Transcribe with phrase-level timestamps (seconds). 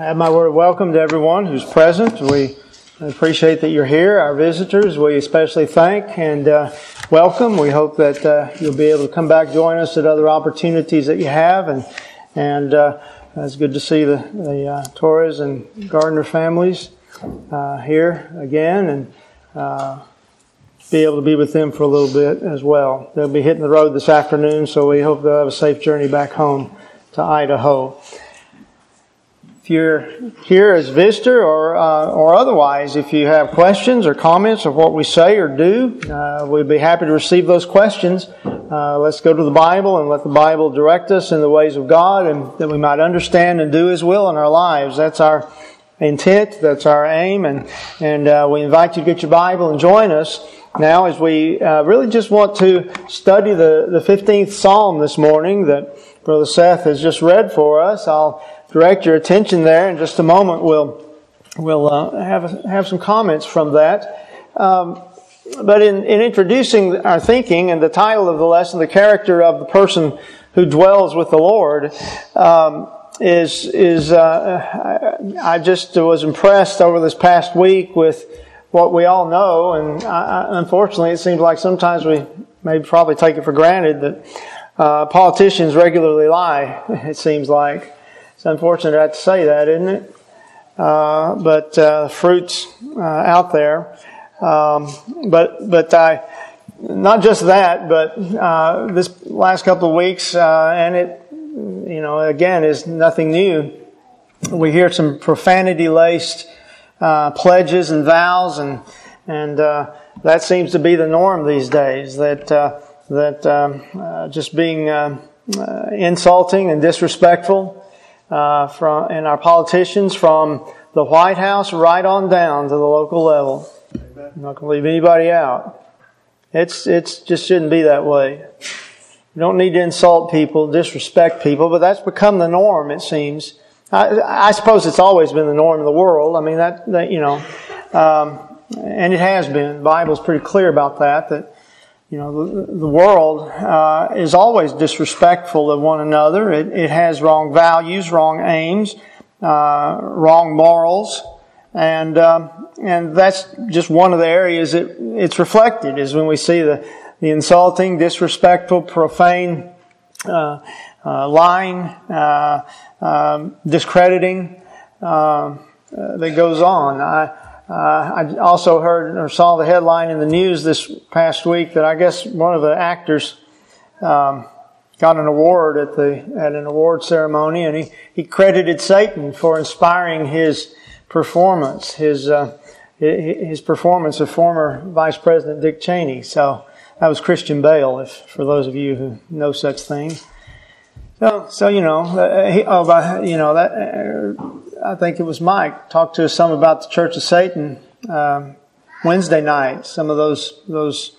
[0.00, 2.22] add my word welcome to everyone who's present.
[2.22, 2.56] We
[3.00, 4.18] appreciate that you're here.
[4.18, 6.72] Our visitors, we especially thank and uh,
[7.10, 7.58] welcome.
[7.58, 11.06] We hope that uh, you'll be able to come back, join us at other opportunities
[11.06, 11.84] that you have, and
[12.34, 12.98] and uh,
[13.36, 16.88] it's good to see the the uh, Torres and Gardner families
[17.52, 19.14] uh, here again, and
[19.54, 20.00] uh,
[20.90, 23.12] be able to be with them for a little bit as well.
[23.14, 26.08] They'll be hitting the road this afternoon, so we hope they'll have a safe journey
[26.08, 26.74] back home
[27.12, 28.00] to Idaho
[29.70, 30.10] you're
[30.42, 34.92] here as visitor or uh, or otherwise, if you have questions or comments of what
[34.92, 38.26] we say or do, uh, we'd be happy to receive those questions.
[38.44, 41.76] Uh, let's go to the Bible and let the Bible direct us in the ways
[41.76, 44.96] of God, and that we might understand and do His will in our lives.
[44.96, 45.50] That's our
[45.98, 46.58] intent.
[46.60, 47.68] That's our aim, and
[48.00, 50.44] and uh, we invite you to get your Bible and join us
[50.78, 55.66] now as we uh, really just want to study the the fifteenth Psalm this morning
[55.66, 58.06] that Brother Seth has just read for us.
[58.06, 60.62] I'll direct your attention there in just a moment.
[60.62, 61.06] We'll
[61.56, 64.28] we'll uh, have have some comments from that.
[64.56, 65.02] Um,
[65.62, 69.58] but in, in introducing our thinking and the title of the lesson, the character of
[69.58, 70.18] the person
[70.54, 71.92] who dwells with the Lord,
[72.34, 78.24] um, is is uh, I, I, just was impressed over this past week with
[78.70, 82.24] what we all know, and I, unfortunately, it seems like sometimes we
[82.62, 84.26] maybe probably take it for granted that
[84.78, 86.82] uh, politicians regularly lie.
[87.10, 87.94] It seems like.
[88.40, 90.16] It's unfortunate I have to say that, isn't it?
[90.78, 93.98] Uh, but uh, fruits uh, out there.
[94.40, 94.88] Um,
[95.28, 96.22] but but I,
[96.80, 102.20] not just that, but uh, this last couple of weeks, uh, and it, you know,
[102.20, 103.74] again, is nothing new.
[104.50, 106.48] We hear some profanity-laced
[106.98, 108.80] uh, pledges and vows, and
[109.26, 112.16] and that seems to be the norm these days.
[112.16, 112.46] That
[113.10, 114.88] that um, just being
[115.92, 117.76] insulting and disrespectful
[118.30, 123.24] uh, from and our politicians from the White House right on down to the local
[123.24, 123.68] level.
[123.94, 125.84] I'm not going to leave anybody out.
[126.52, 128.44] It's it's just shouldn't be that way.
[129.34, 132.90] You don't need to insult people, disrespect people, but that's become the norm.
[132.90, 133.54] It seems.
[133.92, 136.36] I, I suppose it's always been the norm in the world.
[136.36, 137.42] I mean that, that you know,
[137.92, 139.78] um, and it has been.
[139.78, 141.28] The Bible's pretty clear about that.
[141.28, 141.54] That
[142.10, 146.50] you know, the, the world uh, is always disrespectful of one another.
[146.52, 148.96] It, it has wrong values, wrong aims,
[149.40, 151.22] uh, wrong morals,
[151.72, 156.36] and um, and that's just one of the areas it, it's reflected is when we
[156.36, 156.84] see the
[157.20, 159.70] the insulting, disrespectful, profane,
[160.24, 160.58] uh,
[161.04, 162.62] uh lying, uh,
[163.00, 164.60] um, discrediting
[165.00, 165.56] uh,
[165.92, 167.00] that goes on.
[167.00, 171.74] I, uh, I also heard or saw the headline in the news this past week
[171.74, 173.38] that I guess one of the actors
[174.02, 174.46] um,
[174.98, 179.56] got an award at the at an award ceremony, and he, he credited Satan for
[179.56, 180.74] inspiring his
[181.08, 182.58] performance, his uh,
[182.98, 186.22] his performance of former Vice President Dick Cheney.
[186.22, 186.64] So
[186.98, 190.26] that was Christian Bale, if for those of you who know such things.
[191.20, 195.40] So, so you know, uh, he, oh, you know that uh, I think it was
[195.40, 198.56] Mike, talked to us some about the Church of Satan um,
[199.04, 199.86] Wednesday night.
[199.86, 201.16] Some of those those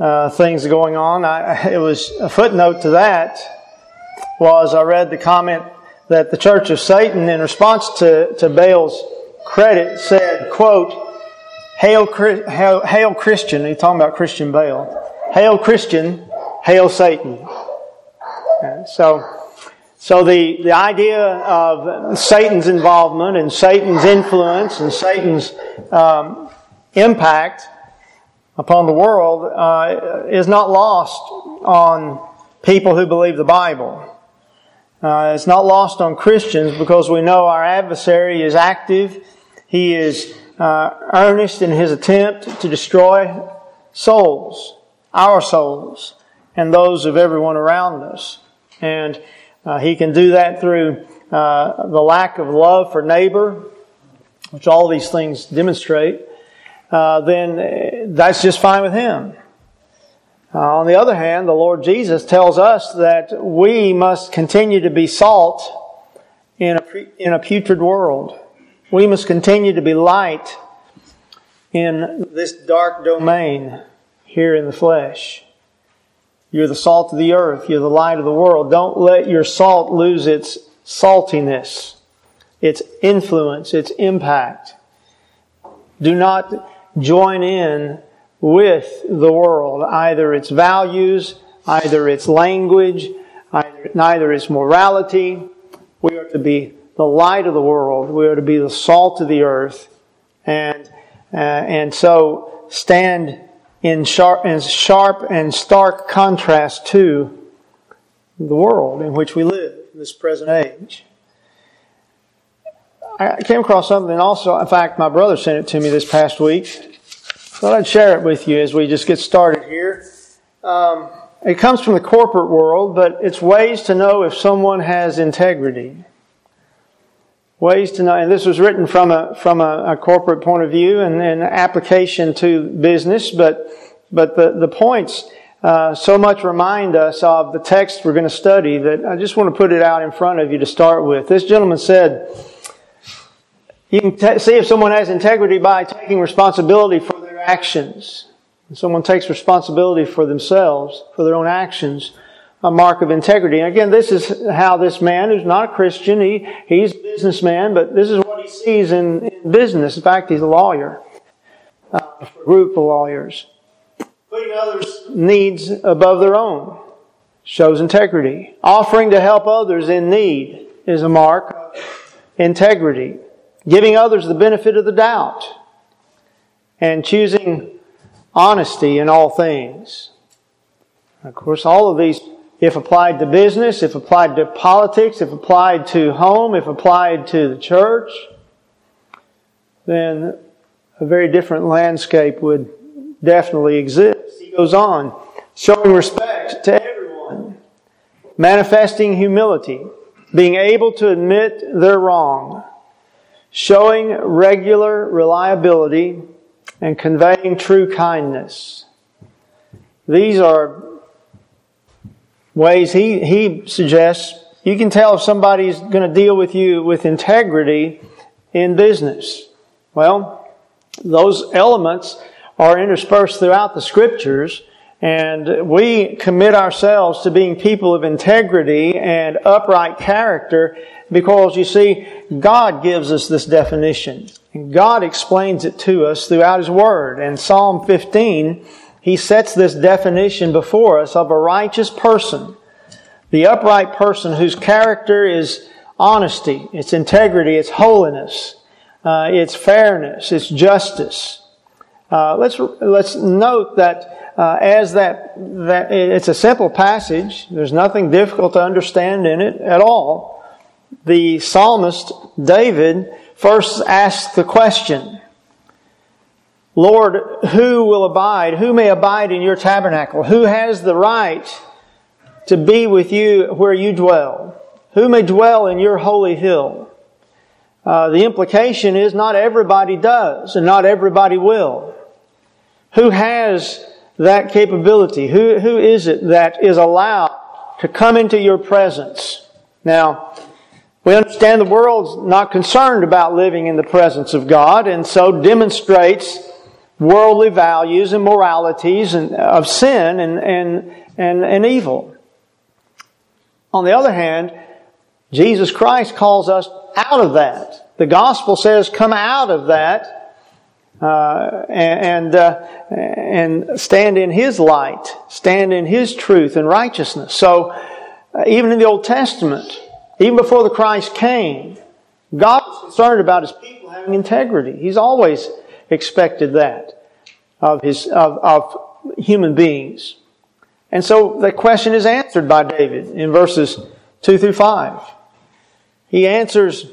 [0.00, 1.24] uh, things going on.
[1.24, 3.38] I, it was a footnote to that
[4.40, 5.64] was I read the comment
[6.08, 9.02] that the Church of Satan, in response to to Bale's
[9.44, 10.92] credit, said, "quote
[11.78, 15.02] Hail, hail, hail Christian." He's talking about Christian Bale.
[15.32, 16.30] Hail Christian,
[16.64, 17.46] hail Satan.
[18.62, 19.35] And so
[20.06, 25.52] so the, the idea of Satan's involvement and Satan's influence and Satan's
[25.90, 26.48] um,
[26.92, 27.64] impact
[28.56, 31.20] upon the world uh, is not lost
[31.64, 32.24] on
[32.62, 34.16] people who believe the Bible.
[35.02, 39.26] Uh, it's not lost on Christians because we know our adversary is active.
[39.66, 43.42] He is uh, earnest in his attempt to destroy
[43.92, 44.76] souls,
[45.12, 46.14] our souls,
[46.54, 48.38] and those of everyone around us.
[48.80, 49.20] And
[49.66, 53.64] uh, he can do that through uh, the lack of love for neighbor,
[54.52, 56.24] which all these things demonstrate.
[56.90, 59.34] Uh, then uh, that's just fine with him.
[60.54, 64.90] Uh, on the other hand, the Lord Jesus tells us that we must continue to
[64.90, 65.62] be salt
[66.58, 68.38] in a, in a putrid world.
[68.92, 70.56] We must continue to be light
[71.72, 73.82] in this dark domain
[74.24, 75.44] here in the flesh.
[76.56, 77.68] You're the salt of the earth.
[77.68, 78.70] You're the light of the world.
[78.70, 80.56] Don't let your salt lose its
[80.86, 81.96] saltiness,
[82.62, 84.74] its influence, its impact.
[86.00, 88.00] Do not join in
[88.40, 91.34] with the world, either its values,
[91.66, 93.06] either its language,
[93.52, 95.42] either, neither its morality.
[96.00, 98.08] We are to be the light of the world.
[98.08, 99.94] We are to be the salt of the earth.
[100.46, 100.90] And,
[101.34, 103.45] uh, and so stand
[103.86, 107.46] in sharp, in sharp and stark contrast to
[108.38, 111.04] the world in which we live, in this present age.
[113.18, 116.40] I came across something also, in fact, my brother sent it to me this past
[116.40, 116.66] week.
[117.06, 120.04] Thought I'd share it with you as we just get started here.
[120.62, 121.08] Um,
[121.42, 126.04] it comes from the corporate world, but it's ways to know if someone has integrity.
[127.58, 130.70] Ways to know, and this was written from a from a, a corporate point of
[130.70, 133.70] view and an application to business, but
[134.12, 135.30] but the the points
[135.62, 139.38] uh, so much remind us of the text we're going to study that I just
[139.38, 141.28] want to put it out in front of you to start with.
[141.28, 142.28] This gentleman said,
[143.88, 148.26] "You can t- see if someone has integrity by taking responsibility for their actions."
[148.68, 152.12] When someone takes responsibility for themselves, for their own actions,
[152.66, 153.60] a mark of integrity.
[153.60, 157.74] And again, this is how this man who's not a Christian, he, he's a businessman,
[157.74, 159.96] but this is what he sees in, in business.
[159.96, 161.00] In fact, he's a lawyer,
[161.92, 163.46] uh, a group of lawyers.
[164.28, 166.76] Putting others' needs above their own
[167.44, 168.56] shows integrity.
[168.64, 173.18] Offering to help others in need is a mark of integrity.
[173.68, 175.44] Giving others the benefit of the doubt
[176.80, 177.78] and choosing
[178.34, 180.10] honesty in all things.
[181.22, 182.20] Of course, all of these,
[182.60, 187.48] if applied to business, if applied to politics, if applied to home, if applied to
[187.48, 188.10] the church,
[189.84, 190.36] then
[190.98, 192.68] a very different landscape would
[193.22, 194.40] definitely exist.
[194.40, 195.14] He goes on,
[195.54, 197.58] showing respect to everyone,
[198.38, 199.84] manifesting humility,
[200.34, 202.64] being able to admit their wrong,
[203.50, 206.22] showing regular reliability,
[206.80, 208.86] and conveying true kindness.
[210.08, 210.82] These are
[212.56, 217.06] ways he, he suggests you can tell if somebody's going to deal with you with
[217.06, 218.00] integrity
[218.52, 219.48] in business.
[219.94, 220.52] Well,
[221.04, 222.20] those elements
[222.58, 224.62] are interspersed throughout the scriptures
[225.02, 230.76] and we commit ourselves to being people of integrity and upright character
[231.12, 232.08] because you see,
[232.40, 234.28] God gives us this definition.
[234.54, 237.20] And God explains it to us throughout His Word.
[237.20, 238.66] And Psalm 15,
[239.06, 242.56] He sets this definition before us of a righteous person.
[243.30, 248.56] The upright person whose character is honesty, its integrity, its holiness,
[249.04, 251.40] uh, its fairness, its justice.
[252.10, 257.48] Uh, let's let's note that uh, as that that it's a simple passage.
[257.48, 260.44] There's nothing difficult to understand in it at all.
[261.04, 262.10] The psalmist
[262.42, 265.20] David first asks the question,
[266.76, 268.58] Lord, who will abide?
[268.58, 270.22] Who may abide in your tabernacle?
[270.22, 271.48] Who has the right
[272.48, 274.62] to be with you where you dwell?
[274.92, 276.90] Who may dwell in your holy hill?
[277.84, 281.94] Uh, the implication is not everybody does and not everybody will.
[282.94, 283.86] Who has
[284.18, 285.28] that capability?
[285.28, 287.34] Who, who is it that is allowed
[287.80, 289.48] to come into your presence?
[289.82, 290.34] Now,
[291.04, 295.40] we understand the world's not concerned about living in the presence of God and so
[295.40, 296.38] demonstrates
[296.98, 302.16] worldly values and moralities and, of sin and, and, and, and evil.
[303.72, 304.52] On the other hand,
[305.32, 307.96] Jesus Christ calls us out of that.
[307.98, 310.16] The gospel says, come out of that
[311.00, 317.34] uh, and uh, and stand in His light, stand in His truth and righteousness.
[317.34, 319.78] So, uh, even in the Old Testament,
[320.18, 321.76] even before the Christ came,
[322.34, 324.78] God was concerned about His people having integrity.
[324.78, 325.48] He's always
[325.90, 326.92] expected that
[327.60, 330.16] of His, of, of human beings.
[330.92, 333.78] And so the question is answered by David in verses
[334.22, 335.00] 2 through 5.
[336.08, 336.86] He answers,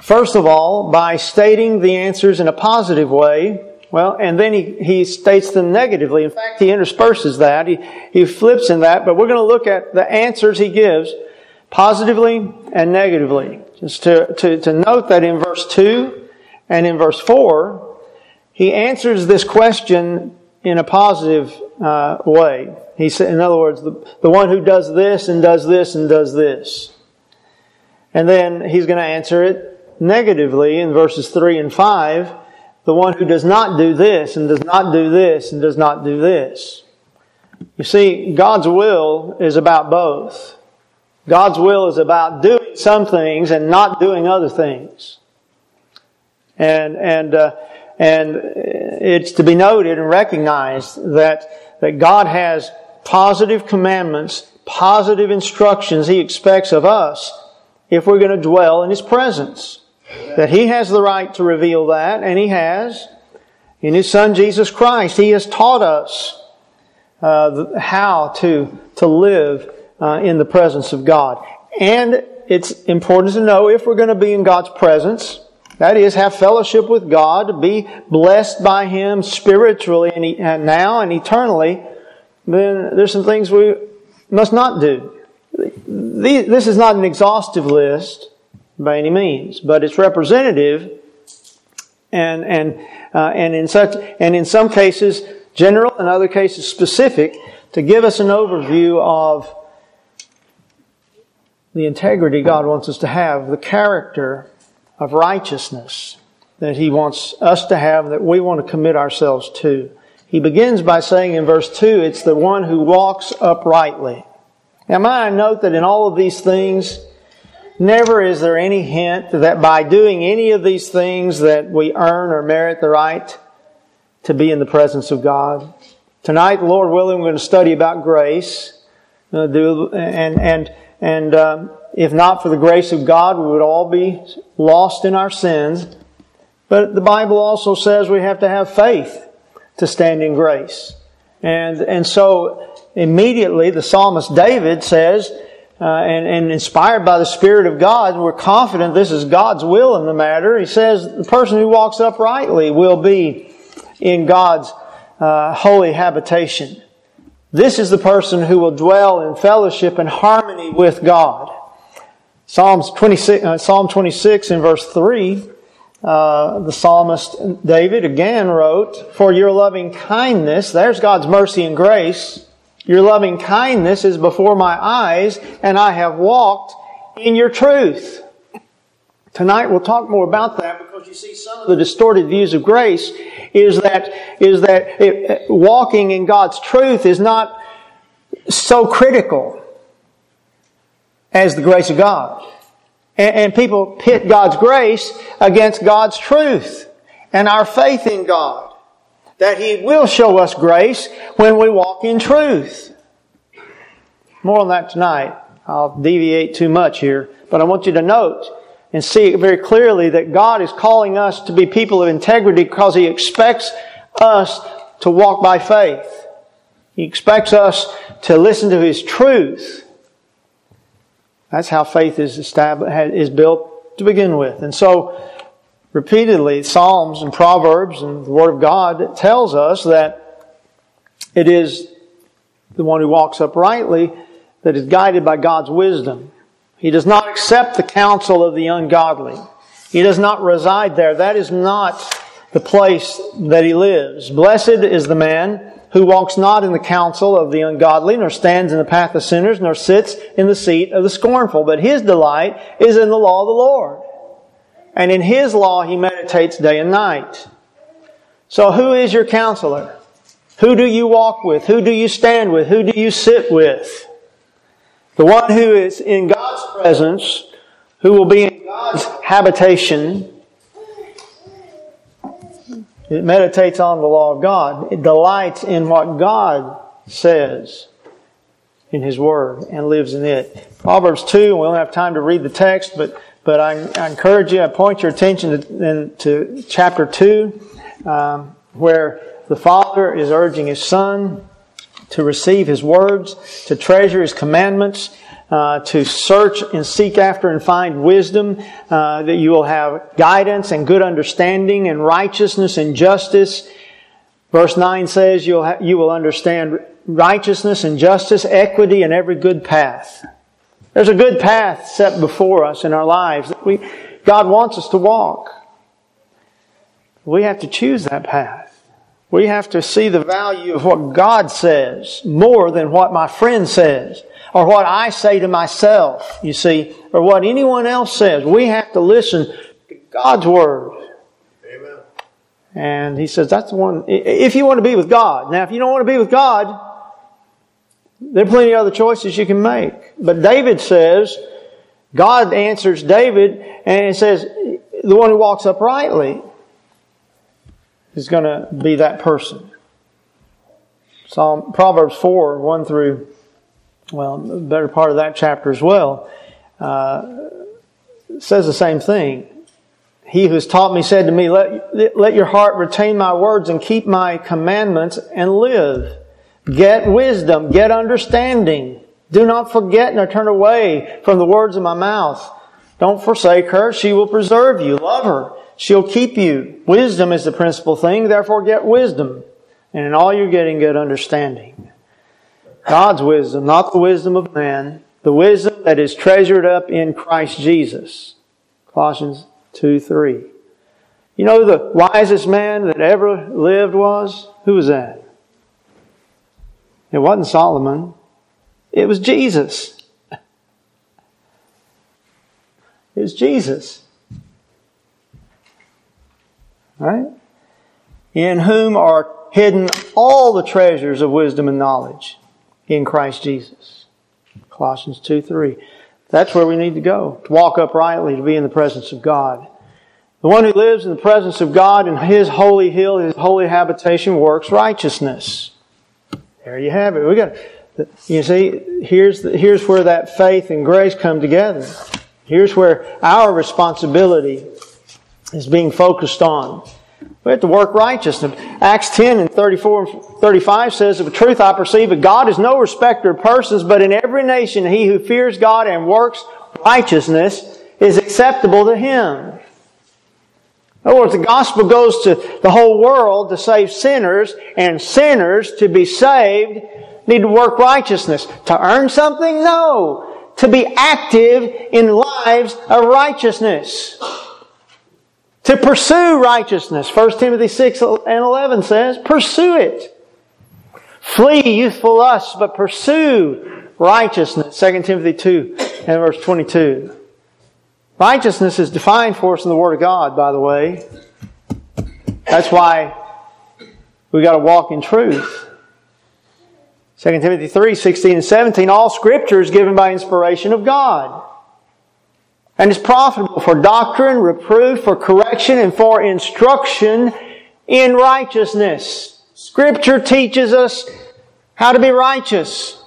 [0.00, 3.68] first of all, by stating the answers in a positive way.
[3.90, 6.24] Well, and then he, he states them negatively.
[6.24, 7.66] In fact, he intersperses that.
[7.66, 7.78] He,
[8.10, 11.12] he flips in that, but we're going to look at the answers he gives
[11.68, 13.60] positively and negatively.
[13.78, 16.28] Just to, to, to note that in verse 2
[16.70, 17.91] and in verse 4,
[18.52, 22.74] he answers this question in a positive uh, way.
[22.96, 26.08] He said, in other words, the, the one who does this and does this and
[26.08, 26.96] does this.
[28.14, 32.32] And then he's going to answer it negatively in verses 3 and 5.
[32.84, 36.04] The one who does not do this and does not do this and does not
[36.04, 36.84] do this.
[37.76, 40.56] You see, God's will is about both.
[41.28, 45.18] God's will is about doing some things and not doing other things.
[46.58, 47.54] And, and, uh,
[47.98, 52.70] and it's to be noted and recognized that, that God has
[53.04, 57.32] positive commandments, positive instructions He expects of us
[57.90, 59.80] if we're going to dwell in His presence.
[60.36, 63.08] That He has the right to reveal that, and He has.
[63.80, 66.38] In His Son Jesus Christ, He has taught us
[67.20, 71.44] uh, how to, to live uh, in the presence of God.
[71.80, 75.40] And it's important to know if we're going to be in God's presence,
[75.82, 81.82] that is, have fellowship with God, be blessed by Him spiritually and now and eternally,
[82.46, 83.74] then there's some things we
[84.30, 85.12] must not do.
[85.52, 88.30] This is not an exhaustive list
[88.78, 91.00] by any means, but it's representative
[92.12, 92.78] and, and,
[93.12, 95.22] uh, and in such, and in some cases
[95.52, 97.34] general, in other cases specific,
[97.72, 99.52] to give us an overview of
[101.74, 104.48] the integrity God wants us to have, the character
[105.02, 106.16] of righteousness
[106.58, 109.90] that He wants us to have, that we want to commit ourselves to.
[110.26, 114.24] He begins by saying in verse 2, it's the one who walks uprightly.
[114.88, 116.98] Now, might I note that in all of these things,
[117.78, 122.30] never is there any hint that by doing any of these things that we earn
[122.30, 123.38] or merit the right
[124.24, 125.72] to be in the presence of God.
[126.22, 128.78] Tonight, Lord willing, we're going to study about grace.
[129.32, 133.62] Uh, do, and, and, and um, if not for the grace of God, we would
[133.62, 134.20] all be
[134.56, 135.86] lost in our sins.
[136.68, 139.26] But the Bible also says we have to have faith
[139.78, 140.94] to stand in grace.
[141.42, 145.30] And, and so immediately the psalmist David says,
[145.80, 149.96] uh, and, and inspired by the Spirit of God, we're confident this is God's will
[149.96, 150.58] in the matter.
[150.58, 153.52] He says the person who walks uprightly will be
[154.00, 154.72] in God's
[155.18, 156.80] uh, holy habitation.
[157.52, 161.50] This is the person who will dwell in fellowship and harmony with God.
[162.52, 165.42] Psalms 26, uh, Psalm 26 in verse 3,
[166.04, 172.46] uh, the psalmist David again wrote, For your loving kindness, there's God's mercy and grace,
[172.84, 176.74] your loving kindness is before my eyes, and I have walked
[177.16, 178.22] in your truth.
[179.32, 182.62] Tonight we'll talk more about that because you see some of the distorted views of
[182.62, 183.12] grace
[183.54, 184.10] is that,
[184.42, 187.58] is that it, walking in God's truth is not
[188.50, 189.61] so critical
[191.32, 192.46] as the grace of God.
[193.16, 196.88] And, and people pit God's grace against God's truth
[197.32, 198.74] and our faith in God.
[199.38, 202.94] That He will show us grace when we walk in truth.
[204.42, 205.36] More on that tonight.
[205.66, 208.44] I'll deviate too much here, but I want you to note
[208.92, 212.94] and see very clearly that God is calling us to be people of integrity because
[212.94, 213.70] He expects
[214.20, 214.60] us
[215.00, 216.26] to walk by faith.
[216.94, 217.86] He expects us
[218.22, 219.81] to listen to His truth.
[221.52, 224.62] That's how faith is established, is built to begin with.
[224.62, 225.30] And so,
[225.92, 230.58] repeatedly, Psalms and Proverbs and the Word of God tells us that
[231.34, 231.88] it is
[232.74, 234.10] the one who walks uprightly
[234.62, 236.32] that is guided by God's wisdom.
[236.78, 239.38] He does not accept the counsel of the ungodly.
[239.90, 241.16] He does not reside there.
[241.16, 242.00] That is not
[242.52, 244.30] the place that he lives.
[244.30, 248.72] Blessed is the man who walks not in the counsel of the ungodly, nor stands
[248.72, 251.64] in the path of sinners, nor sits in the seat of the scornful.
[251.64, 254.02] But his delight is in the law of the Lord.
[254.94, 257.46] And in his law he meditates day and night.
[258.48, 259.98] So who is your counselor?
[260.58, 261.66] Who do you walk with?
[261.66, 262.68] Who do you stand with?
[262.68, 264.06] Who do you sit with?
[265.16, 267.44] The one who is in God's presence,
[267.98, 270.31] who will be in God's habitation,
[273.12, 274.92] it meditates on the law of God.
[274.92, 277.88] It delights in what God says
[278.90, 280.72] in His Word and lives in it.
[280.78, 284.52] Proverbs 2, we don't have time to read the text, but, but I, I encourage
[284.52, 287.60] you, I point your attention to, to chapter 2,
[288.06, 291.46] um, where the Father is urging His Son
[292.10, 295.16] to receive His words, to treasure His commandments,
[295.52, 300.72] uh, to search and seek after and find wisdom, uh, that you will have guidance
[300.72, 303.68] and good understanding and righteousness and justice.
[304.50, 309.62] Verse 9 says you'll ha- you will understand righteousness and justice, equity, and every good
[309.62, 310.24] path.
[310.94, 313.78] There's a good path set before us in our lives that we,
[314.24, 315.50] God wants us to walk.
[317.26, 318.70] We have to choose that path.
[319.30, 323.68] We have to see the value of what God says more than what my friend
[323.68, 328.44] says or what I say to myself, you see, or what anyone else says.
[328.44, 329.46] We have to listen
[329.88, 330.92] to God's Word.
[331.66, 331.96] Amen.
[332.74, 335.50] And he says that's the one, if you want to be with God.
[335.50, 336.90] Now, if you don't want to be with God,
[338.20, 339.94] there are plenty of other choices you can make.
[340.18, 341.36] But David says,
[342.14, 344.42] God answers David and it says,
[345.02, 346.40] the one who walks uprightly
[348.14, 349.70] is going to be that person.
[351.26, 353.26] Psalm, Proverbs 4, 1 through,
[354.12, 356.30] well, the better part of that chapter as well,
[356.78, 357.48] uh,
[358.38, 359.48] says the same thing.
[360.26, 363.68] He who has taught me said to me, let, let your heart retain my words
[363.68, 366.16] and keep my commandments and live.
[366.64, 369.00] Get wisdom, get understanding.
[369.30, 372.50] Do not forget nor turn away from the words of my mouth.
[372.98, 373.92] Don't forsake her.
[373.92, 374.96] She will preserve you.
[374.96, 375.50] Love her.
[375.76, 376.82] She'll keep you.
[376.86, 378.28] Wisdom is the principal thing.
[378.28, 379.42] Therefore get wisdom.
[379.92, 381.91] And in all you're getting, get understanding.
[382.86, 385.04] God's wisdom, not the wisdom of man.
[385.22, 388.34] The wisdom that is treasured up in Christ Jesus.
[388.92, 390.44] Colossians 2 3.
[391.36, 394.48] You know the wisest man that ever lived was?
[394.64, 395.22] Who was that?
[397.12, 398.14] It wasn't Solomon.
[398.90, 399.98] It was Jesus.
[403.14, 404.04] It was Jesus.
[406.98, 407.26] Right?
[408.32, 412.38] In whom are hidden all the treasures of wisdom and knowledge
[412.88, 414.06] in Christ Jesus.
[414.70, 415.76] Colossians 2 3.
[416.30, 419.20] That's where we need to go, to walk uprightly, to be in the presence of
[419.20, 419.68] God.
[420.40, 423.68] The one who lives in the presence of God in His holy hill, His holy
[423.68, 425.70] habitation, works righteousness.
[426.64, 427.26] There you have it.
[427.26, 427.54] We got,
[428.26, 431.86] you see, here's, the, here's where that faith and grace come together.
[432.44, 434.66] Here's where our responsibility
[435.52, 436.88] is being focused on.
[437.44, 438.54] We have to work righteousness.
[438.80, 442.78] Acts 10 and 34 and 35 says, Of truth I perceive that God is no
[442.78, 446.44] respecter of persons, but in every nation he who fears God and works
[446.84, 449.58] righteousness is acceptable to him.
[451.04, 455.72] In other words, the gospel goes to the whole world to save sinners, and sinners
[455.78, 456.80] to be saved
[457.26, 458.46] need to work righteousness.
[458.66, 459.64] To earn something?
[459.64, 460.52] No.
[460.58, 464.22] To be active in lives of righteousness.
[465.64, 467.14] To pursue righteousness.
[467.14, 470.18] 1 Timothy 6 and 11 says, pursue it.
[471.20, 474.78] Flee youthful lusts, but pursue righteousness.
[474.78, 477.16] 2 Timothy 2 and verse 22.
[478.18, 481.08] Righteousness is defined for us in the Word of God, by the way.
[482.44, 483.16] That's why
[484.32, 485.68] we got to walk in truth.
[487.18, 491.50] 2 Timothy 3, 16 and 17, all scripture is given by inspiration of God
[492.78, 497.32] and is profitable for doctrine, reproof, for correction, and for instruction
[497.86, 499.42] in righteousness.
[499.54, 501.08] Scripture teaches us
[501.74, 503.02] how to be righteous.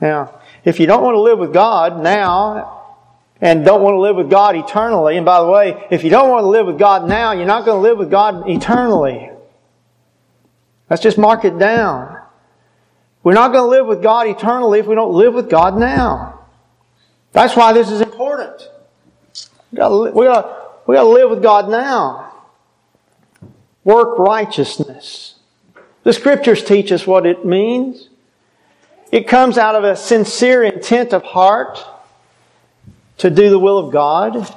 [0.00, 2.80] Now, if you don't want to live with God now,
[3.40, 6.30] and don't want to live with God eternally, and by the way, if you don't
[6.30, 9.30] want to live with God now, you're not going to live with God eternally.
[10.88, 12.20] Let's just mark it down.
[13.24, 16.41] We're not going to live with God eternally if we don't live with God now.
[17.32, 18.68] That's why this is important.
[19.70, 22.32] We got we got we got to live with God now.
[23.84, 25.36] Work righteousness.
[26.04, 28.08] The scriptures teach us what it means.
[29.10, 31.84] It comes out of a sincere intent of heart
[33.18, 34.54] to do the will of God,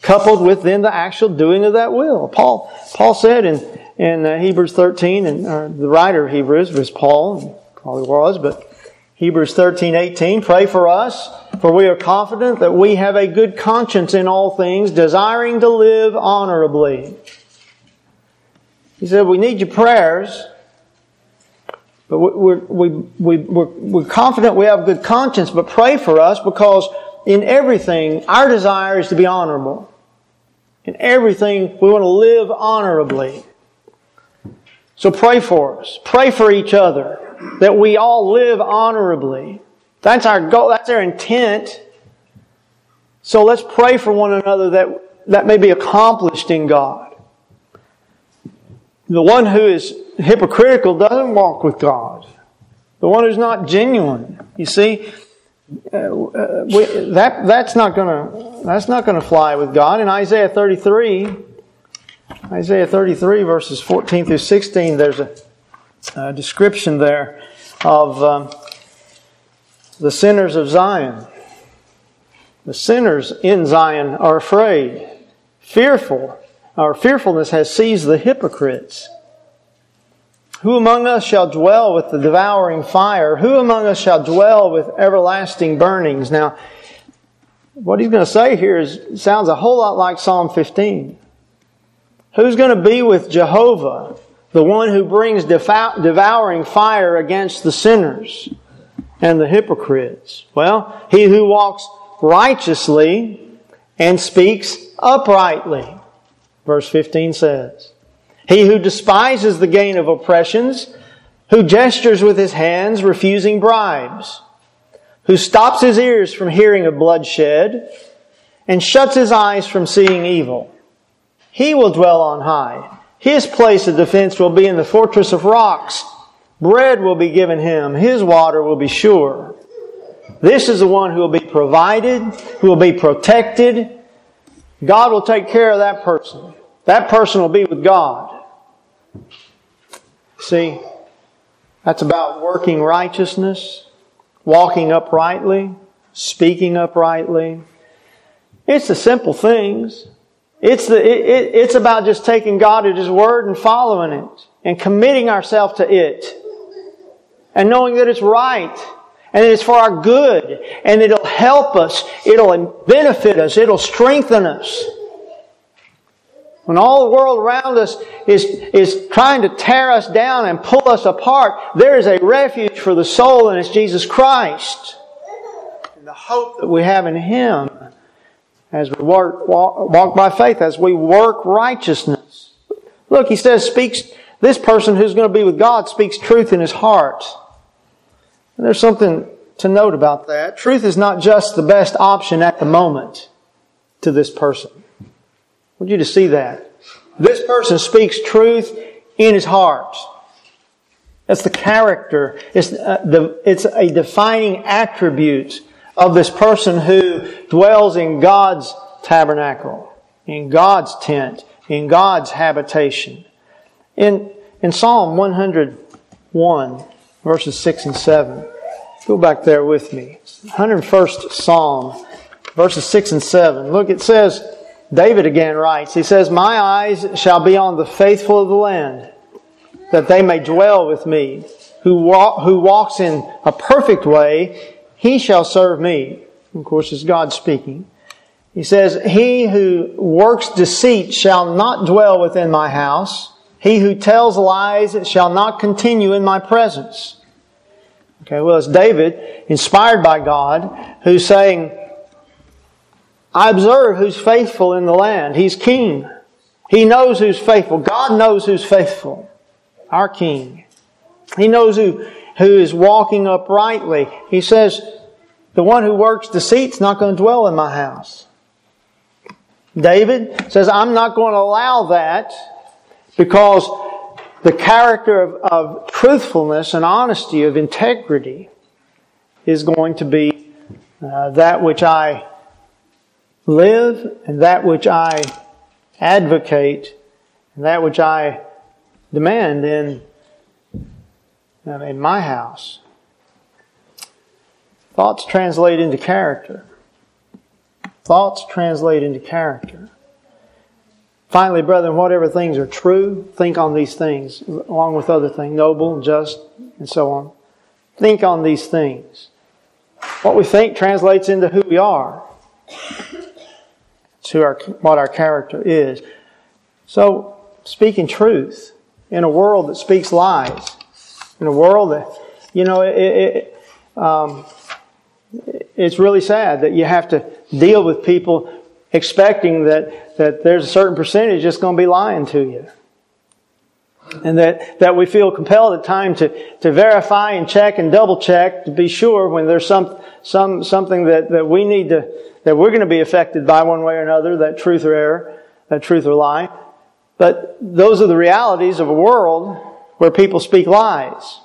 [0.00, 2.28] coupled with then the actual doing of that will.
[2.28, 6.90] Paul Paul said in in uh, Hebrews 13, and uh, the writer of Hebrews was
[6.90, 8.68] Paul, probably was, but
[9.14, 11.28] Hebrews 13, 18, pray for us,
[11.62, 15.68] for we are confident that we have a good conscience in all things, desiring to
[15.68, 17.14] live honorably.
[18.98, 20.42] He said, we need your prayers,
[22.08, 26.18] but we're, we, we, we're, we're confident we have a good conscience, but pray for
[26.18, 26.88] us because
[27.26, 29.88] in everything, our desire is to be honorable.
[30.84, 33.44] In everything, we want to live honorably.
[34.96, 36.00] So pray for us.
[36.04, 37.20] Pray for each other
[37.60, 39.61] that we all live honorably.
[40.02, 40.68] That's our goal.
[40.68, 41.80] That's our intent.
[43.22, 47.14] So let's pray for one another that that may be accomplished in God.
[49.08, 52.26] The one who is hypocritical doesn't walk with God.
[53.00, 55.12] The one who's not genuine, you see,
[55.92, 60.00] uh, uh, we, that that's not gonna that's not gonna fly with God.
[60.00, 61.28] In Isaiah 33,
[62.50, 65.34] Isaiah 33 verses 14 through 16, there's a
[66.16, 67.42] uh, description there
[67.84, 68.50] of um,
[69.98, 71.26] the sinners of Zion.
[72.64, 75.08] The sinners in Zion are afraid,
[75.60, 76.38] fearful.
[76.76, 79.08] Our fearfulness has seized the hypocrites.
[80.60, 83.36] Who among us shall dwell with the devouring fire?
[83.36, 86.30] Who among us shall dwell with everlasting burnings?
[86.30, 86.56] Now,
[87.74, 91.18] what he's going to say here is sounds a whole lot like Psalm 15.
[92.36, 94.16] Who's going to be with Jehovah?
[94.52, 98.50] the one who brings devouring fire against the sinners
[99.22, 100.44] and the hypocrites?
[100.54, 101.88] Well, he who walks
[102.20, 103.40] righteously
[103.98, 105.88] and speaks uprightly.
[106.66, 107.92] Verse 15 says,
[108.48, 110.94] He who despises the gain of oppressions,
[111.50, 114.42] who gestures with his hands, refusing bribes.
[115.24, 117.88] who stops his ears from hearing of bloodshed
[118.66, 120.74] and shuts his eyes from seeing evil.
[121.50, 122.98] He will dwell on high.
[123.18, 126.04] His place of defense will be in the fortress of rocks.
[126.62, 127.92] Bread will be given him.
[127.92, 129.56] His water will be sure.
[130.40, 132.22] This is the one who will be provided,
[132.60, 133.98] who will be protected.
[134.84, 136.54] God will take care of that person.
[136.84, 138.44] That person will be with God.
[140.38, 140.80] See,
[141.84, 143.88] that's about working righteousness,
[144.44, 145.74] walking uprightly,
[146.12, 147.60] speaking uprightly.
[148.68, 150.06] It's the simple things.
[150.60, 154.46] It's the, it, it, it's about just taking God at His word and following it
[154.64, 156.38] and committing ourselves to it
[157.54, 158.76] and knowing that it's right
[159.32, 162.04] and it's for our good and it'll help us.
[162.26, 163.56] It'll benefit us.
[163.56, 164.84] It'll strengthen us.
[166.64, 170.88] When all the world around us is, is trying to tear us down and pull
[170.88, 174.96] us apart, there is a refuge for the soul and it's Jesus Christ.
[175.96, 177.68] And the hope that we have in Him
[178.72, 182.52] as we walk, walk by faith, as we work righteousness.
[183.10, 184.02] Look, he says, speaks,
[184.40, 187.22] this person who's going to be with God speaks truth in his heart.
[188.56, 189.26] And there's something
[189.58, 190.56] to note about that.
[190.56, 193.28] Truth is not just the best option at the moment
[194.00, 194.70] to this person.
[195.00, 195.04] I
[195.78, 196.70] want you to see that.
[197.18, 198.76] This person speaks truth
[199.18, 199.96] in his heart.
[201.26, 202.40] That's the character.
[202.54, 205.60] It's, uh, the, it's a defining attribute
[205.96, 209.92] of this person who dwells in God's tabernacle,
[210.26, 213.24] in God's tent, in God's habitation.
[213.96, 216.84] In, in Psalm 101,
[217.24, 218.46] verses 6 and 7,
[219.06, 220.18] go back there with me.
[220.46, 222.04] 101st Psalm,
[222.54, 223.72] verses 6 and 7.
[223.72, 224.42] Look, it says,
[224.92, 229.10] David again writes, he says, My eyes shall be on the faithful of the land,
[229.90, 231.44] that they may dwell with me.
[231.82, 236.22] Who, walk, who walks in a perfect way, he shall serve me.
[236.54, 237.90] Of course, it's God speaking.
[238.54, 243.31] He says, He who works deceit shall not dwell within my house.
[243.62, 247.18] He who tells lies shall not continue in my presence.
[248.22, 251.70] Okay, well, it's David, inspired by God, who's saying,
[253.32, 255.36] I observe who's faithful in the land.
[255.36, 256.08] He's king.
[256.70, 257.78] He knows who's faithful.
[257.78, 259.30] God knows who's faithful.
[259.90, 260.64] Our king.
[261.36, 262.04] He knows who
[262.38, 264.08] who is walking uprightly.
[264.28, 264.80] He says,
[265.54, 268.26] the one who works deceit's not going to dwell in my house.
[269.76, 272.32] David says, I'm not going to allow that
[273.16, 273.68] because
[274.42, 278.48] the character of, of truthfulness and honesty, of integrity,
[279.46, 280.48] is going to be
[281.02, 282.26] uh, that which I
[283.46, 285.22] live and that which I
[286.00, 286.94] advocate
[287.54, 288.40] and that which I
[289.12, 290.02] demand in
[291.64, 292.80] in my house.
[294.94, 296.64] Thoughts translate into character.
[298.04, 299.90] Thoughts translate into character.
[301.32, 305.98] Finally, brethren, whatever things are true, think on these things, along with other things, noble,
[306.02, 306.38] just,
[306.78, 307.32] and so on.
[307.96, 309.28] Think on these things.
[310.20, 312.22] What we think translates into who we are.
[314.24, 316.02] To our, what our character is.
[316.86, 318.72] So, speaking truth
[319.10, 320.76] in a world that speaks lies,
[321.40, 322.08] in a world that,
[322.52, 323.62] you know, it, it,
[323.96, 324.44] um,
[325.76, 328.61] it's really sad that you have to deal with people
[328.92, 332.66] expecting that, that there's a certain percentage that's going to be lying to you.
[334.24, 338.20] And that, that we feel compelled at times to, to verify and check and double
[338.20, 342.12] check to be sure when there's some, some, something that, that we need to,
[342.44, 345.42] that we're going to be affected by one way or another, that truth or error,
[345.68, 346.50] that truth or lie.
[347.16, 349.56] But those are the realities of a world
[349.96, 351.40] where people speak lies.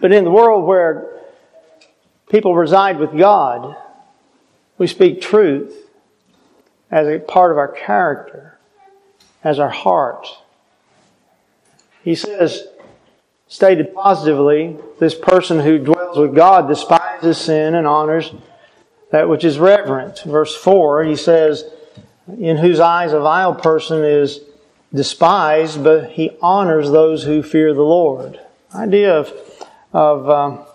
[0.00, 1.20] But in the world where
[2.30, 3.76] people reside with God,
[4.78, 5.88] we speak truth
[6.90, 8.58] as a part of our character,
[9.42, 10.26] as our heart.
[12.02, 12.66] He says,
[13.48, 18.32] stated positively, this person who dwells with God despises sin and honors
[19.10, 20.22] that which is reverent.
[20.24, 21.64] Verse 4, he says,
[22.38, 24.40] in whose eyes a vile person is
[24.92, 28.40] despised, but he honors those who fear the Lord.
[28.74, 29.32] Idea of,
[29.92, 30.66] of, um,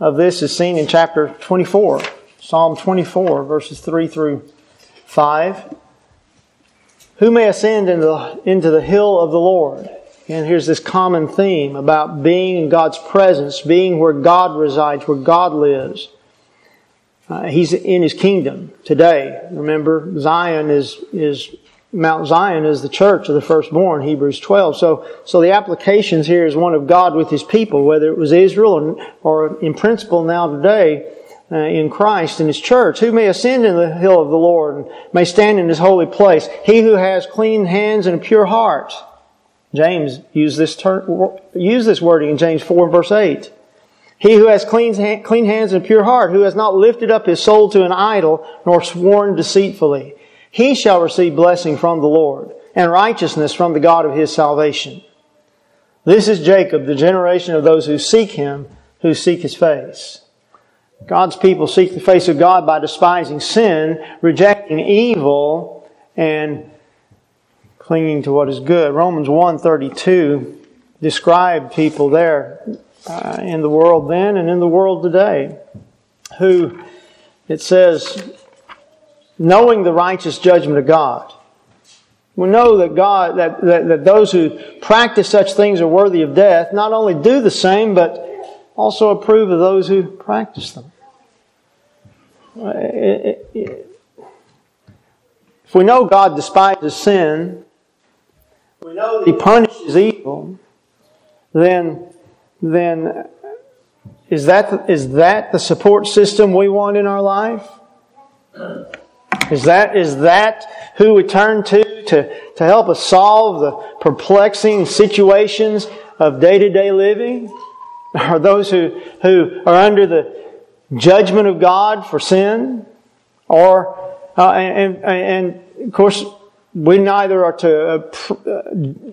[0.00, 2.02] of this is seen in chapter 24,
[2.44, 4.46] Psalm 24, verses 3 through
[5.06, 5.76] 5.
[7.16, 9.88] Who may ascend into the, into the hill of the Lord?
[10.28, 15.16] And here's this common theme about being in God's presence, being where God resides, where
[15.16, 16.10] God lives.
[17.30, 19.40] Uh, he's in His kingdom today.
[19.50, 21.48] Remember, Zion is, is
[21.94, 24.76] Mount Zion is the church of the firstborn, Hebrews 12.
[24.76, 28.32] So, so the applications here is one of God with His people, whether it was
[28.32, 31.10] Israel or, or in principle now today
[31.50, 33.00] uh, in Christ in His church.
[33.00, 36.06] Who may ascend in the hill of the Lord and may stand in His holy
[36.06, 36.48] place?
[36.64, 38.92] He who has clean hands and a pure heart.
[39.74, 43.52] James used this, ter- used this wording in James 4 and verse 8.
[44.18, 47.26] He who has clean, clean hands and a pure heart, who has not lifted up
[47.26, 50.14] his soul to an idol, nor sworn deceitfully
[50.54, 55.02] he shall receive blessing from the Lord and righteousness from the God of his salvation.
[56.04, 58.68] This is Jacob, the generation of those who seek him,
[59.00, 60.20] who seek his face.
[61.06, 66.70] God's people seek the face of God by despising sin, rejecting evil, and
[67.78, 68.94] clinging to what is good.
[68.94, 70.56] Romans 1.32
[71.02, 72.66] described people there
[73.06, 75.58] uh, in the world then and in the world today
[76.38, 76.82] who,
[77.48, 78.32] it says,
[79.38, 81.32] knowing the righteous judgment of God.
[82.36, 86.34] We know that God, that, that, that, those who practice such things are worthy of
[86.34, 88.26] death, not only do the same, but
[88.76, 90.92] also approve of those who practice them.
[92.60, 93.66] Eh, eh, eh,
[95.64, 97.64] if we know God despises sin,
[98.82, 100.58] we know that He punishes evil,
[101.52, 102.12] then,
[102.62, 103.28] then
[104.30, 107.68] is that, is that the support system we want in our life?
[109.50, 110.64] Is that, is that
[110.96, 115.86] who we turn to, to to help us solve the perplexing situations
[116.18, 117.48] of day to day living?
[118.14, 120.44] Are those who, who are under the
[120.96, 122.86] judgment of God for sin?
[123.48, 123.98] Or,
[124.36, 126.24] uh, and, and, and, of course,
[126.74, 128.62] we neither are to uh, pr- uh,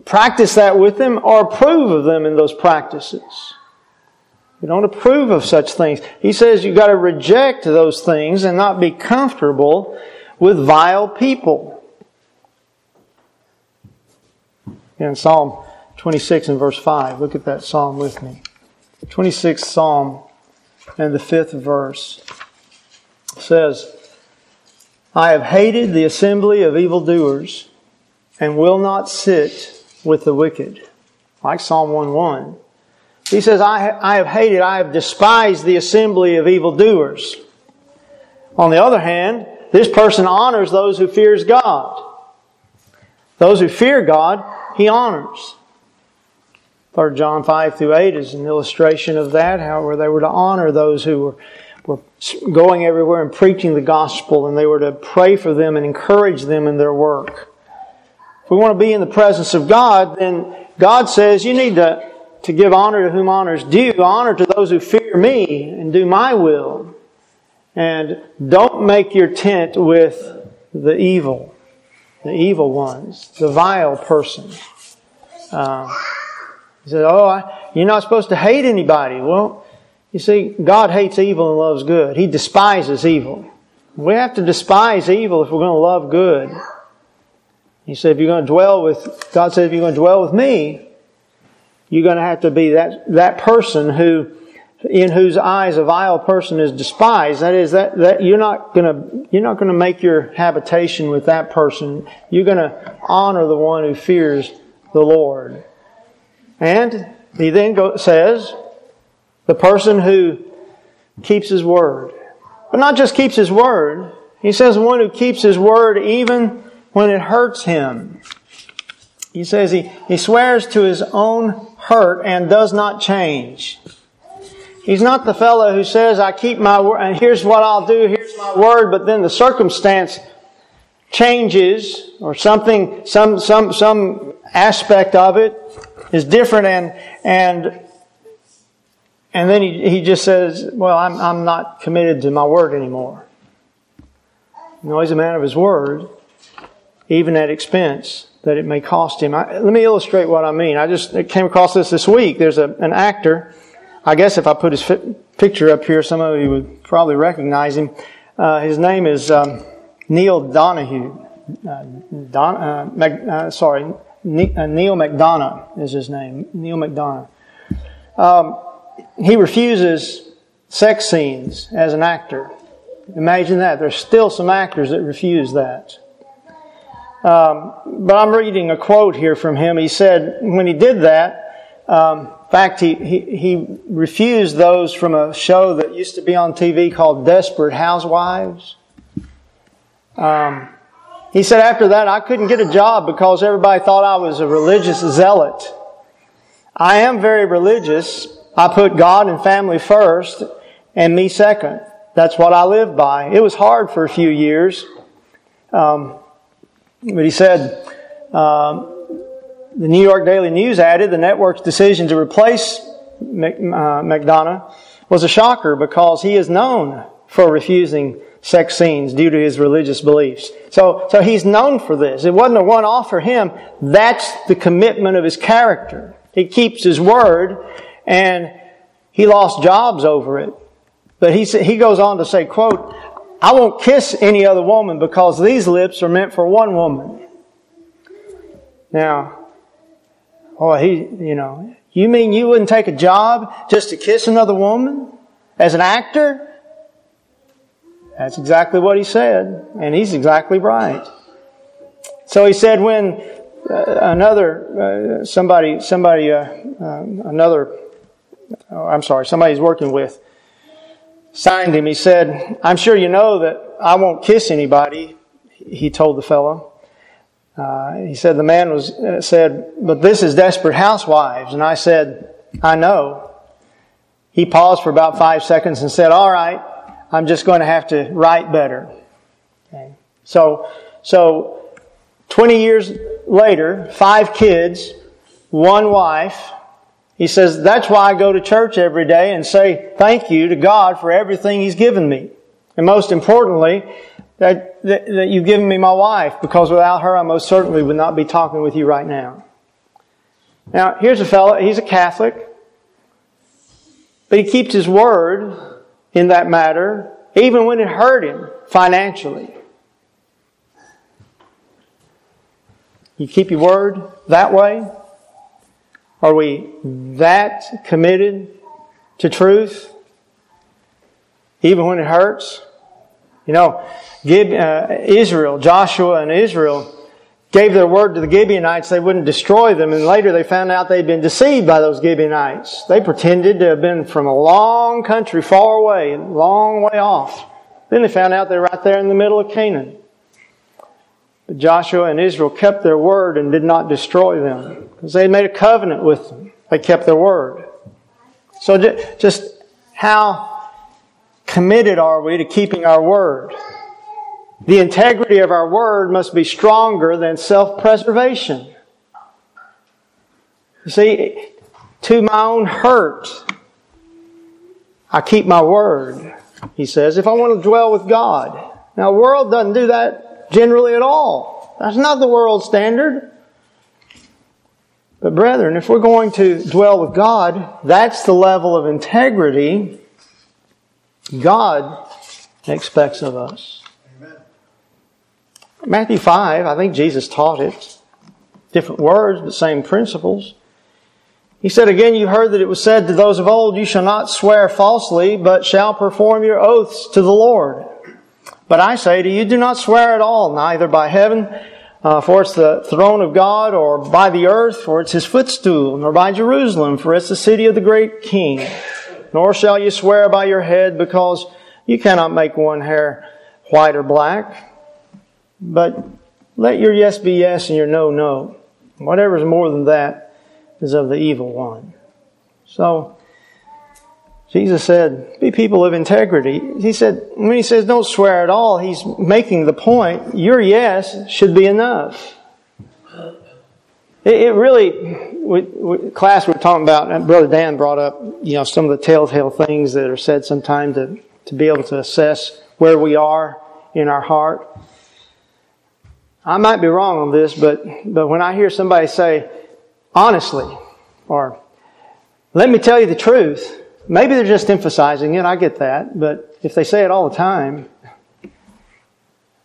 [0.06, 3.54] practice that with them or approve of them in those practices.
[4.62, 6.02] We don't approve of such things.
[6.20, 10.00] He says you've got to reject those things and not be comfortable
[10.40, 11.84] with vile people.
[15.00, 15.64] In Psalm
[15.98, 18.44] 26 and verse 5, look at that psalm with me.
[19.08, 20.24] 26th Psalm
[20.98, 22.24] and the fifth verse
[23.38, 23.96] says,
[25.14, 27.70] I have hated the assembly of evildoers
[28.40, 30.88] and will not sit with the wicked.
[31.44, 32.56] Like Psalm 1 1.
[33.30, 37.36] He says, I, I have hated, I have despised the assembly of evildoers.
[38.58, 42.04] On the other hand, this person honors those who fears God.
[43.38, 44.44] Those who fear God,
[44.76, 45.56] he honors.
[46.94, 50.74] 3 John 5 through 8 is an illustration of that, how they were to honor
[50.74, 51.36] those who were,
[51.86, 52.00] were
[52.52, 56.44] going everywhere and preaching the gospel, and they were to pray for them and encourage
[56.44, 57.54] them in their work.
[58.44, 61.76] If we want to be in the presence of God, then God says you need
[61.76, 62.12] to,
[62.44, 65.94] to give honor to whom honor is due, honor to those who fear me and
[65.94, 66.94] do my will.
[67.74, 70.22] And don't make your tent with
[70.74, 71.56] the evil,
[72.26, 74.52] the evil ones, the vile person.
[75.54, 75.88] Uh,
[76.84, 79.22] he said, Oh, I, you're not supposed to hate anybody.
[79.22, 79.66] Well,
[80.12, 82.18] you see, God hates evil and loves good.
[82.18, 83.50] He despises evil.
[83.96, 86.50] We have to despise evil if we're going to love good.
[87.86, 90.22] He said, if you're going to dwell with, God said, if you're going to dwell
[90.22, 90.88] with me,
[91.90, 94.32] you're going to have to be that, that person who
[94.90, 97.42] in whose eyes a vile person is despised.
[97.42, 101.52] That is, that, that you're not gonna, you're not gonna make your habitation with that
[101.52, 102.08] person.
[102.30, 104.52] You're gonna honor the one who fears
[104.94, 105.64] the Lord.
[106.62, 108.54] And he then says,
[109.48, 110.38] the person who
[111.24, 112.14] keeps his word.
[112.72, 114.14] But not just keeps his word.
[114.42, 118.22] He says one who keeps his word even when it hurts him.
[119.34, 123.80] He says he, he swears to his own hurt and does not change.
[124.84, 128.08] He's not the fellow who says, I keep my word, and here's what I'll do,
[128.08, 130.20] here's my word, but then the circumstance
[131.12, 135.54] changes, or something, some, some, some aspect of it
[136.12, 136.94] is different, and,
[137.24, 137.82] and,
[139.34, 143.26] and then he, he just says, well, I'm, I'm not committed to my word anymore.
[144.84, 146.08] No, he's a man of his word,
[147.08, 149.36] even at expense that it may cost him.
[149.36, 150.78] I, let me illustrate what I mean.
[150.78, 152.40] I just came across this this week.
[152.40, 153.54] There's a, an actor
[154.04, 154.84] I guess if I put his
[155.38, 157.92] picture up here, some of you would probably recognize him.
[158.36, 159.64] Uh, his name is um,
[160.10, 161.24] Neil Donahue.
[161.68, 161.84] Uh,
[162.32, 162.56] Don,
[163.00, 166.48] uh, uh, sorry, Neil McDonough is his name.
[166.54, 167.28] Neil McDonough.
[168.18, 168.60] Um,
[169.18, 170.30] he refuses
[170.70, 172.50] sex scenes as an actor.
[173.16, 173.80] Imagine that.
[173.80, 175.98] There's still some actors that refuse that.
[177.24, 179.78] Um, but I'm reading a quote here from him.
[179.78, 185.14] He said, when he did that, um, in fact, he, he, he refused those from
[185.14, 188.76] a show that used to be on TV called Desperate Housewives.
[190.18, 190.70] Um,
[191.32, 194.48] he said after that, I couldn't get a job because everybody thought I was a
[194.48, 195.64] religious zealot.
[196.76, 198.28] I am very religious.
[198.56, 200.44] I put God and family first
[200.96, 201.82] and me second.
[202.16, 203.30] That's what I live by.
[203.30, 204.86] It was hard for a few years.
[205.72, 206.16] Um,
[207.02, 207.88] but he said,
[208.34, 208.92] um,
[209.76, 214.74] the New York Daily News added the network's decision to replace uh, McDonough
[215.08, 220.02] was a shocker because he is known for refusing sex scenes due to his religious
[220.02, 220.50] beliefs.
[220.72, 222.26] So, so he's known for this.
[222.26, 223.52] It wasn't a one-off for him.
[223.82, 226.16] That's the commitment of his character.
[226.34, 227.66] He keeps his word
[228.08, 228.52] and
[229.12, 230.54] he lost jobs over it.
[231.20, 232.96] But he, he goes on to say, quote,
[233.42, 237.28] I won't kiss any other woman because these lips are meant for one woman.
[238.92, 239.48] Now,
[240.60, 244.54] oh, he, you know, you mean you wouldn't take a job just to kiss another
[244.54, 245.12] woman
[245.60, 246.51] as an actor?
[248.22, 251.04] That's exactly what he said, and he's exactly right.
[252.28, 253.20] So he said when
[253.68, 257.76] uh, another uh, somebody somebody uh, uh another
[258.70, 260.22] oh, I'm sorry somebody he's working with
[261.34, 261.88] signed him.
[261.88, 265.18] He said, "I'm sure you know that I won't kiss anybody."
[265.50, 266.74] He told the fellow.
[267.58, 271.74] Uh, he said the man was uh, said, "But this is Desperate Housewives," and I
[271.74, 273.32] said, "I know."
[274.30, 276.68] He paused for about five seconds and said, "All right."
[277.12, 278.90] I'm just going to have to write better.
[279.68, 279.94] Okay.
[280.24, 280.70] So,
[281.04, 281.70] so
[282.30, 282.92] 20 years
[283.28, 284.94] later, five kids,
[285.50, 286.52] one wife.
[287.18, 290.56] He says, that's why I go to church every day and say thank you to
[290.56, 292.32] God for everything He's given me.
[292.78, 293.84] And most importantly,
[294.38, 297.98] that, that, that you've given me my wife, because without her I most certainly would
[297.98, 299.46] not be talking with you right now.
[300.74, 302.48] Now, here's a fellow, he's a Catholic,
[304.30, 305.71] but he keeps his word
[306.14, 309.54] in that matter, even when it hurt him financially.
[313.18, 314.88] You keep your word that way?
[316.22, 318.58] Are we that committed
[319.20, 319.92] to truth?
[321.62, 322.62] Even when it hurts?
[323.46, 323.88] You know,
[324.26, 327.01] uh, Israel, Joshua and Israel
[327.52, 330.88] gave their word to the Gibeonites they wouldn't destroy them, and later they found out
[330.88, 332.86] they'd been deceived by those Gibeonites.
[332.86, 337.46] They pretended to have been from a long country, far away, a long way off.
[337.90, 339.98] Then they found out they're right there in the middle of Canaan.
[341.46, 345.32] But Joshua and Israel kept their word and did not destroy them because they had
[345.32, 346.54] made a covenant with them.
[346.70, 347.66] They kept their word.
[348.62, 348.78] So
[349.20, 349.44] just
[349.94, 350.70] how
[351.46, 353.54] committed are we to keeping our word?
[354.66, 358.74] The integrity of our word must be stronger than self-preservation.
[360.86, 361.50] You see,
[362.04, 363.28] to my own hurt,
[365.12, 366.36] I keep my word,
[366.76, 368.54] he says, if I want to dwell with God.
[368.96, 371.76] Now, the world doesn't do that generally at all.
[371.80, 373.32] That's not the world standard.
[375.20, 380.00] But brethren, if we're going to dwell with God, that's the level of integrity
[381.42, 382.10] God
[382.68, 383.81] expects of us.
[385.86, 387.98] Matthew 5, I think Jesus taught it.
[388.72, 390.54] Different words, but same principles.
[391.62, 394.04] He said, Again, you heard that it was said to those of old, You shall
[394.04, 397.86] not swear falsely, but shall perform your oaths to the Lord.
[398.68, 401.50] But I say to you, do not swear at all, neither by heaven,
[402.04, 405.98] uh, for it's the throne of God, or by the earth, for it's his footstool,
[405.98, 408.66] nor by Jerusalem, for it's the city of the great king.
[409.34, 411.46] Nor shall you swear by your head, because
[411.86, 413.30] you cannot make one hair
[413.70, 414.71] white or black.
[415.62, 416.04] But
[416.58, 418.58] let your yes be yes and your no, no.
[418.98, 420.36] Whatever is more than that
[420.82, 421.94] is of the evil one.
[422.66, 423.18] So,
[424.52, 426.60] Jesus said, be people of integrity.
[426.80, 431.30] He said, when he says don't swear at all, he's making the point, your yes
[431.30, 432.36] should be enough.
[434.24, 434.92] It, it really,
[435.38, 438.92] we, we, class we are talking about, Brother Dan brought up, you know, some of
[438.92, 443.16] the telltale things that are said sometimes to, to be able to assess where we
[443.16, 443.60] are
[443.96, 444.68] in our heart.
[446.44, 449.50] I might be wrong on this, but, but when I hear somebody say,
[450.16, 450.76] honestly,
[451.28, 451.60] or
[452.54, 456.58] let me tell you the truth, maybe they're just emphasizing it, I get that, but
[456.64, 457.88] if they say it all the time,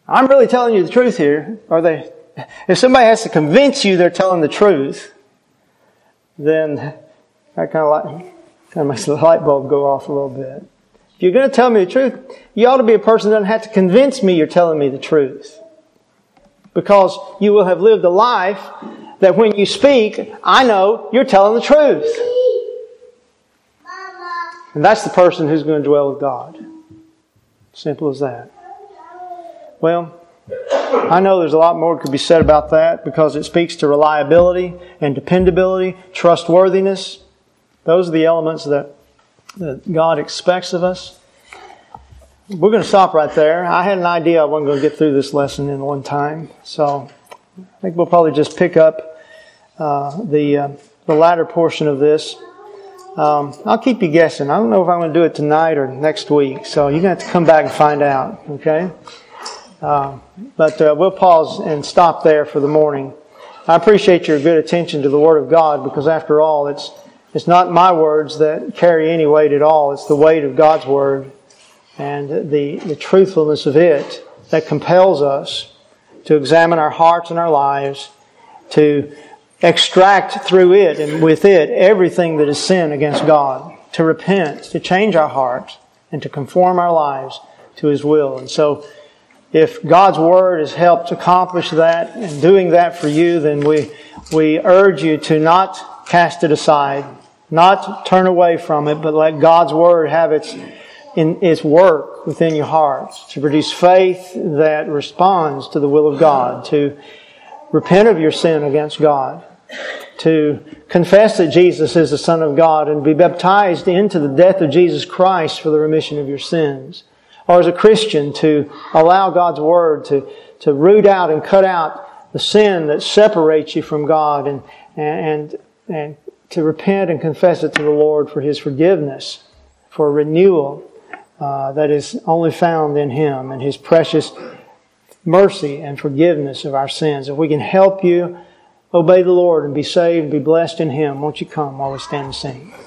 [0.06, 2.12] I'm really telling you the truth here, or they,
[2.68, 5.14] if somebody has to convince you they're telling the truth,
[6.38, 8.04] then that kind of like,
[8.70, 10.68] kind of makes the light bulb go off a little bit.
[11.16, 13.36] If you're going to tell me the truth, you ought to be a person that
[13.36, 15.58] doesn't have to convince me you're telling me the truth
[16.76, 18.60] because you will have lived a life
[19.20, 22.04] that when you speak, I know you're telling the truth.
[24.74, 26.62] And that's the person who's going to dwell with God.
[27.72, 28.52] Simple as that.
[29.80, 30.20] Well,
[30.92, 33.88] I know there's a lot more could be said about that because it speaks to
[33.88, 37.20] reliability and dependability, trustworthiness.
[37.84, 38.94] Those are the elements that,
[39.56, 41.18] that God expects of us.
[42.48, 43.64] We're going to stop right there.
[43.64, 46.48] I had an idea I wasn't going to get through this lesson in one time,
[46.62, 47.10] so
[47.58, 49.18] I think we'll probably just pick up
[49.80, 50.68] uh, the uh,
[51.06, 52.36] the latter portion of this.
[53.16, 54.48] Um, I'll keep you guessing.
[54.48, 57.02] I don't know if I'm going to do it tonight or next week, so you're
[57.02, 58.40] going to have to come back and find out.
[58.48, 58.92] Okay.
[59.82, 60.20] Uh,
[60.56, 63.12] but we'll pause and stop there for the morning.
[63.66, 66.92] I appreciate your good attention to the Word of God because, after all, it's
[67.34, 69.92] it's not my words that carry any weight at all.
[69.92, 71.32] It's the weight of God's Word
[71.98, 75.72] and the, the truthfulness of it that compels us
[76.24, 78.10] to examine our hearts and our lives,
[78.70, 79.14] to
[79.62, 84.80] extract through it and with it everything that is sin against God, to repent, to
[84.80, 85.78] change our hearts,
[86.12, 87.40] and to conform our lives
[87.76, 88.38] to His will.
[88.38, 88.86] And so,
[89.52, 93.90] if God's Word has helped accomplish that and doing that for you, then we,
[94.32, 97.04] we urge you to not cast it aside,
[97.50, 100.54] not turn away from it, but let God's Word have its
[101.16, 106.20] in its work within your hearts to produce faith that responds to the will of
[106.20, 106.96] God, to
[107.72, 109.42] repent of your sin against God,
[110.18, 114.60] to confess that Jesus is the Son of God and be baptized into the death
[114.60, 117.04] of Jesus Christ for the remission of your sins.
[117.48, 120.28] Or as a Christian, to allow God's Word to,
[120.60, 124.62] to root out and cut out the sin that separates you from God and,
[124.96, 125.56] and,
[125.88, 126.16] and
[126.50, 129.44] to repent and confess it to the Lord for His forgiveness,
[129.88, 130.90] for renewal,
[131.40, 134.32] uh, that is only found in Him and His precious
[135.24, 137.28] mercy and forgiveness of our sins.
[137.28, 138.38] If we can help you
[138.94, 141.92] obey the Lord and be saved, and be blessed in Him, won't you come while
[141.92, 142.72] we stand and sing?